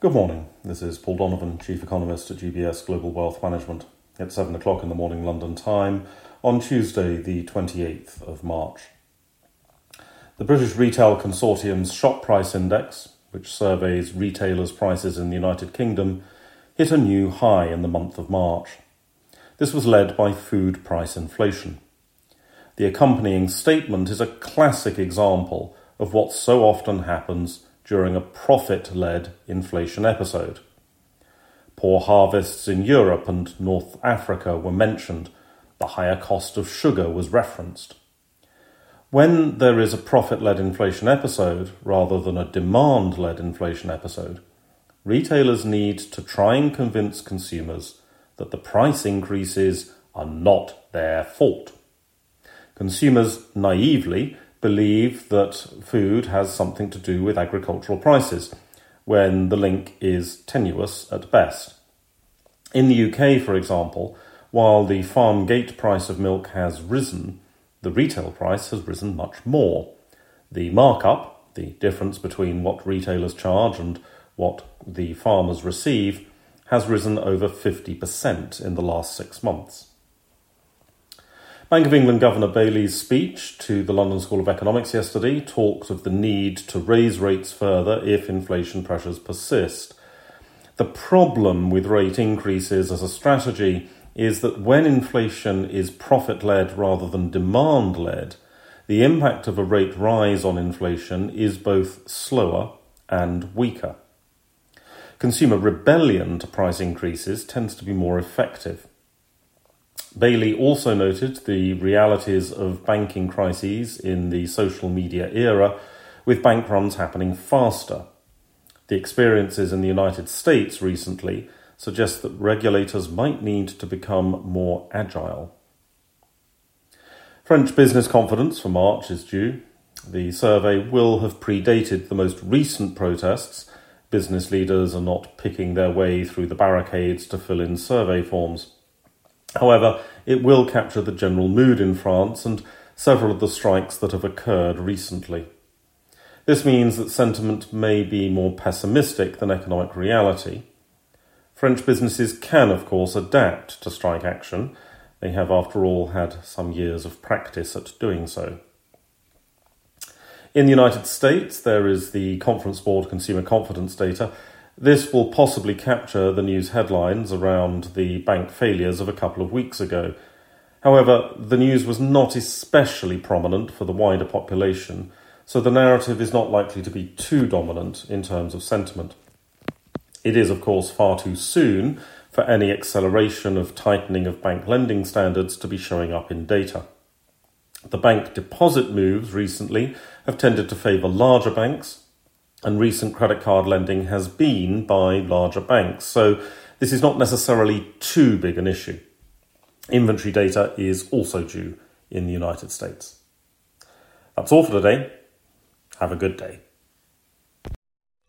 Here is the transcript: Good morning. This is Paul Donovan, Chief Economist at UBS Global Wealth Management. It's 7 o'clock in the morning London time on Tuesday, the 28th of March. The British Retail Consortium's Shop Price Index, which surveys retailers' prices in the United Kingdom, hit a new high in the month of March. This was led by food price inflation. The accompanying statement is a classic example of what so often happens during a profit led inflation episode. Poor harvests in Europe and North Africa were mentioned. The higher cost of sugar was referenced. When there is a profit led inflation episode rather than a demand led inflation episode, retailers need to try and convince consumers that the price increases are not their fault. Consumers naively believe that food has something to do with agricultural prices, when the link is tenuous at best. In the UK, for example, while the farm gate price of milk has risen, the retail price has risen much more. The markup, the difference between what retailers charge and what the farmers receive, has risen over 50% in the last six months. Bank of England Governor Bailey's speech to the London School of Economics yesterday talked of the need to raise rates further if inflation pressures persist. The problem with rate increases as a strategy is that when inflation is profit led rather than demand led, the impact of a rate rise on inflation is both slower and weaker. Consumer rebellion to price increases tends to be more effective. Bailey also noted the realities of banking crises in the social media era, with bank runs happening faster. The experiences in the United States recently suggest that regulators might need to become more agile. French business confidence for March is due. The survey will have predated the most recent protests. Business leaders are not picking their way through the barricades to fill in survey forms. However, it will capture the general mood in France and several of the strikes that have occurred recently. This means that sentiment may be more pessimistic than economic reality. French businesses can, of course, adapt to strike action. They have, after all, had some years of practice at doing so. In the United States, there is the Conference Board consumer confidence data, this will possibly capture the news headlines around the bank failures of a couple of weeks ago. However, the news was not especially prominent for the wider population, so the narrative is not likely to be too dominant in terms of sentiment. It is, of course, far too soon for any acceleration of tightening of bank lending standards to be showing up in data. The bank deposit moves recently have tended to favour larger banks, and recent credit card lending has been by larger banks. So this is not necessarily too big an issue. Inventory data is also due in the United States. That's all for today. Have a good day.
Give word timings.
Good 0.00 0.12
morning. 0.12 0.48
This 0.64 0.80
is 0.80 0.96
Paul 0.96 1.18
Donovan, 1.18 1.58
Chief 1.58 1.82
Economist 1.82 2.30
at 2.30 2.38
UBS 2.38 2.86
Global 2.86 3.10
Wealth 3.10 3.42
Management. 3.42 3.84
It's 4.18 4.34
7 4.34 4.54
o'clock 4.54 4.82
in 4.82 4.88
the 4.88 4.94
morning 4.94 5.26
London 5.26 5.54
time 5.54 6.06
on 6.42 6.58
Tuesday, 6.58 7.18
the 7.18 7.44
28th 7.44 8.22
of 8.22 8.42
March. 8.42 8.80
The 10.38 10.44
British 10.46 10.74
Retail 10.74 11.20
Consortium's 11.20 11.92
Shop 11.92 12.22
Price 12.22 12.54
Index, 12.54 13.10
which 13.32 13.52
surveys 13.52 14.14
retailers' 14.14 14.72
prices 14.72 15.18
in 15.18 15.28
the 15.28 15.36
United 15.36 15.74
Kingdom, 15.74 16.22
hit 16.74 16.90
a 16.90 16.96
new 16.96 17.28
high 17.28 17.66
in 17.66 17.82
the 17.82 17.86
month 17.86 18.16
of 18.16 18.30
March. 18.30 18.78
This 19.58 19.74
was 19.74 19.84
led 19.84 20.16
by 20.16 20.32
food 20.32 20.82
price 20.82 21.14
inflation. 21.14 21.78
The 22.76 22.86
accompanying 22.86 23.50
statement 23.50 24.08
is 24.08 24.22
a 24.22 24.26
classic 24.26 24.98
example 24.98 25.76
of 25.98 26.14
what 26.14 26.32
so 26.32 26.64
often 26.64 27.02
happens 27.02 27.66
during 27.90 28.14
a 28.14 28.20
profit 28.20 28.94
led 28.94 29.32
inflation 29.48 30.06
episode. 30.06 30.60
Poor 31.74 31.98
harvests 31.98 32.68
in 32.68 32.84
Europe 32.84 33.28
and 33.28 33.58
North 33.60 33.98
Africa 34.04 34.56
were 34.56 34.70
mentioned. 34.70 35.28
The 35.80 35.88
higher 35.98 36.14
cost 36.14 36.56
of 36.56 36.70
sugar 36.70 37.10
was 37.10 37.30
referenced. 37.30 37.96
When 39.10 39.58
there 39.58 39.80
is 39.80 39.92
a 39.92 39.98
profit 39.98 40.40
led 40.40 40.60
inflation 40.60 41.08
episode 41.08 41.72
rather 41.82 42.20
than 42.20 42.38
a 42.38 42.44
demand 42.44 43.18
led 43.18 43.40
inflation 43.40 43.90
episode, 43.90 44.38
retailers 45.04 45.64
need 45.64 45.98
to 45.98 46.22
try 46.22 46.54
and 46.54 46.72
convince 46.72 47.20
consumers 47.20 48.02
that 48.36 48.52
the 48.52 48.56
price 48.56 49.04
increases 49.04 49.94
are 50.14 50.26
not 50.26 50.92
their 50.92 51.24
fault. 51.24 51.72
Consumers 52.76 53.44
naively 53.56 54.36
believe 54.60 55.28
that 55.30 55.54
food 55.82 56.26
has 56.26 56.52
something 56.52 56.90
to 56.90 56.98
do 56.98 57.22
with 57.22 57.38
agricultural 57.38 57.98
prices, 57.98 58.54
when 59.04 59.48
the 59.48 59.56
link 59.56 59.96
is 60.00 60.36
tenuous 60.42 61.10
at 61.10 61.30
best. 61.30 61.74
In 62.72 62.88
the 62.88 63.12
UK, 63.12 63.42
for 63.42 63.54
example, 63.56 64.16
while 64.50 64.84
the 64.84 65.02
farm 65.02 65.46
gate 65.46 65.76
price 65.76 66.08
of 66.08 66.18
milk 66.18 66.48
has 66.48 66.82
risen, 66.82 67.40
the 67.82 67.90
retail 67.90 68.30
price 68.30 68.70
has 68.70 68.86
risen 68.86 69.16
much 69.16 69.36
more. 69.44 69.92
The 70.52 70.70
markup, 70.70 71.54
the 71.54 71.70
difference 71.80 72.18
between 72.18 72.62
what 72.62 72.86
retailers 72.86 73.34
charge 73.34 73.78
and 73.78 74.00
what 74.36 74.64
the 74.86 75.14
farmers 75.14 75.64
receive, 75.64 76.28
has 76.66 76.86
risen 76.86 77.18
over 77.18 77.48
50% 77.48 78.64
in 78.64 78.74
the 78.74 78.82
last 78.82 79.16
six 79.16 79.42
months. 79.42 79.89
Bank 81.70 81.86
of 81.86 81.94
England 81.94 82.18
Governor 82.18 82.48
Bailey's 82.48 83.00
speech 83.00 83.56
to 83.58 83.84
the 83.84 83.92
London 83.92 84.18
School 84.18 84.40
of 84.40 84.48
Economics 84.48 84.92
yesterday 84.92 85.40
talked 85.40 85.88
of 85.88 86.02
the 86.02 86.10
need 86.10 86.56
to 86.56 86.80
raise 86.80 87.20
rates 87.20 87.52
further 87.52 88.02
if 88.04 88.28
inflation 88.28 88.82
pressures 88.82 89.20
persist. 89.20 89.94
The 90.78 90.84
problem 90.84 91.70
with 91.70 91.86
rate 91.86 92.18
increases 92.18 92.90
as 92.90 93.04
a 93.04 93.08
strategy 93.08 93.88
is 94.16 94.40
that 94.40 94.60
when 94.60 94.84
inflation 94.84 95.64
is 95.64 95.92
profit 95.92 96.42
led 96.42 96.76
rather 96.76 97.08
than 97.08 97.30
demand 97.30 97.96
led, 97.96 98.34
the 98.88 99.04
impact 99.04 99.46
of 99.46 99.56
a 99.56 99.62
rate 99.62 99.96
rise 99.96 100.44
on 100.44 100.58
inflation 100.58 101.30
is 101.30 101.56
both 101.56 102.10
slower 102.10 102.72
and 103.08 103.54
weaker. 103.54 103.94
Consumer 105.20 105.56
rebellion 105.56 106.40
to 106.40 106.48
price 106.48 106.80
increases 106.80 107.44
tends 107.44 107.76
to 107.76 107.84
be 107.84 107.92
more 107.92 108.18
effective. 108.18 108.88
Bailey 110.18 110.52
also 110.58 110.94
noted 110.94 111.44
the 111.46 111.74
realities 111.74 112.50
of 112.50 112.84
banking 112.84 113.28
crises 113.28 113.98
in 113.98 114.30
the 114.30 114.46
social 114.46 114.88
media 114.88 115.30
era, 115.32 115.78
with 116.24 116.42
bank 116.42 116.68
runs 116.68 116.96
happening 116.96 117.34
faster. 117.34 118.04
The 118.88 118.96
experiences 118.96 119.72
in 119.72 119.82
the 119.82 119.88
United 119.88 120.28
States 120.28 120.82
recently 120.82 121.48
suggest 121.76 122.22
that 122.22 122.30
regulators 122.30 123.08
might 123.08 123.42
need 123.42 123.68
to 123.68 123.86
become 123.86 124.42
more 124.44 124.88
agile. 124.92 125.54
French 127.44 127.74
business 127.74 128.06
confidence 128.06 128.60
for 128.60 128.68
March 128.68 129.10
is 129.10 129.24
due. 129.24 129.62
The 130.06 130.32
survey 130.32 130.88
will 130.88 131.20
have 131.20 131.40
predated 131.40 132.08
the 132.08 132.14
most 132.14 132.40
recent 132.42 132.96
protests. 132.96 133.70
Business 134.10 134.50
leaders 134.50 134.94
are 134.94 135.00
not 135.00 135.38
picking 135.38 135.74
their 135.74 135.90
way 135.90 136.24
through 136.24 136.46
the 136.48 136.54
barricades 136.54 137.26
to 137.28 137.38
fill 137.38 137.60
in 137.60 137.76
survey 137.76 138.22
forms. 138.22 138.72
However, 139.58 140.02
it 140.26 140.42
will 140.42 140.66
capture 140.66 141.00
the 141.00 141.12
general 141.12 141.48
mood 141.48 141.80
in 141.80 141.94
France 141.94 142.44
and 142.44 142.62
several 142.94 143.32
of 143.32 143.40
the 143.40 143.48
strikes 143.48 143.96
that 143.96 144.12
have 144.12 144.24
occurred 144.24 144.78
recently. 144.78 145.46
This 146.46 146.64
means 146.64 146.96
that 146.96 147.10
sentiment 147.10 147.72
may 147.72 148.02
be 148.02 148.28
more 148.28 148.54
pessimistic 148.54 149.38
than 149.38 149.50
economic 149.50 149.96
reality. 149.96 150.62
French 151.54 151.84
businesses 151.84 152.38
can, 152.38 152.70
of 152.70 152.86
course, 152.86 153.14
adapt 153.14 153.82
to 153.82 153.90
strike 153.90 154.24
action. 154.24 154.76
They 155.20 155.32
have, 155.32 155.50
after 155.50 155.84
all, 155.84 156.08
had 156.08 156.44
some 156.44 156.72
years 156.72 157.04
of 157.04 157.20
practice 157.20 157.76
at 157.76 157.92
doing 158.00 158.26
so. 158.26 158.60
In 160.54 160.64
the 160.64 160.70
United 160.70 161.06
States, 161.06 161.60
there 161.60 161.86
is 161.86 162.10
the 162.10 162.38
Conference 162.38 162.80
Board 162.80 163.08
consumer 163.08 163.42
confidence 163.42 163.94
data, 163.94 164.32
this 164.76 165.12
will 165.12 165.32
possibly 165.32 165.74
capture 165.74 166.32
the 166.32 166.42
news 166.42 166.70
headlines 166.70 167.32
around 167.32 167.90
the 167.94 168.18
bank 168.18 168.50
failures 168.50 169.00
of 169.00 169.08
a 169.08 169.12
couple 169.12 169.42
of 169.42 169.52
weeks 169.52 169.80
ago. 169.80 170.14
However, 170.82 171.34
the 171.36 171.58
news 171.58 171.84
was 171.84 172.00
not 172.00 172.36
especially 172.36 173.18
prominent 173.18 173.70
for 173.70 173.84
the 173.84 173.92
wider 173.92 174.24
population, 174.24 175.12
so 175.44 175.60
the 175.60 175.70
narrative 175.70 176.20
is 176.20 176.32
not 176.32 176.50
likely 176.50 176.80
to 176.82 176.90
be 176.90 177.08
too 177.16 177.46
dominant 177.46 178.06
in 178.08 178.22
terms 178.22 178.54
of 178.54 178.62
sentiment. 178.62 179.14
It 180.24 180.36
is, 180.36 180.50
of 180.50 180.60
course, 180.60 180.90
far 180.90 181.18
too 181.18 181.36
soon 181.36 182.00
for 182.30 182.44
any 182.44 182.70
acceleration 182.70 183.56
of 183.56 183.74
tightening 183.74 184.26
of 184.26 184.40
bank 184.40 184.66
lending 184.66 185.04
standards 185.04 185.56
to 185.58 185.66
be 185.66 185.76
showing 185.76 186.12
up 186.12 186.30
in 186.30 186.46
data. 186.46 186.84
The 187.88 187.98
bank 187.98 188.34
deposit 188.34 188.90
moves 188.90 189.32
recently 189.32 189.96
have 190.26 190.38
tended 190.38 190.68
to 190.68 190.74
favour 190.74 191.08
larger 191.08 191.50
banks, 191.50 192.04
and 192.62 192.78
recent 192.78 193.14
credit 193.14 193.42
card 193.42 193.66
lending 193.66 194.06
has 194.06 194.28
been 194.28 194.86
by 194.86 195.18
larger 195.18 195.60
banks. 195.60 196.04
So 196.04 196.42
this 196.78 196.92
is 196.92 197.02
not 197.02 197.18
necessarily 197.18 197.86
too 198.00 198.38
big 198.38 198.58
an 198.58 198.66
issue. 198.66 198.98
Inventory 199.88 200.32
data 200.32 200.72
is 200.76 201.08
also 201.10 201.42
due 201.42 201.78
in 202.10 202.26
the 202.26 202.32
United 202.32 202.70
States. 202.70 203.20
That's 204.36 204.52
all 204.52 204.64
for 204.64 204.72
today. 204.72 205.12
Have 205.98 206.12
a 206.12 206.16
good 206.16 206.36
day. 206.36 206.60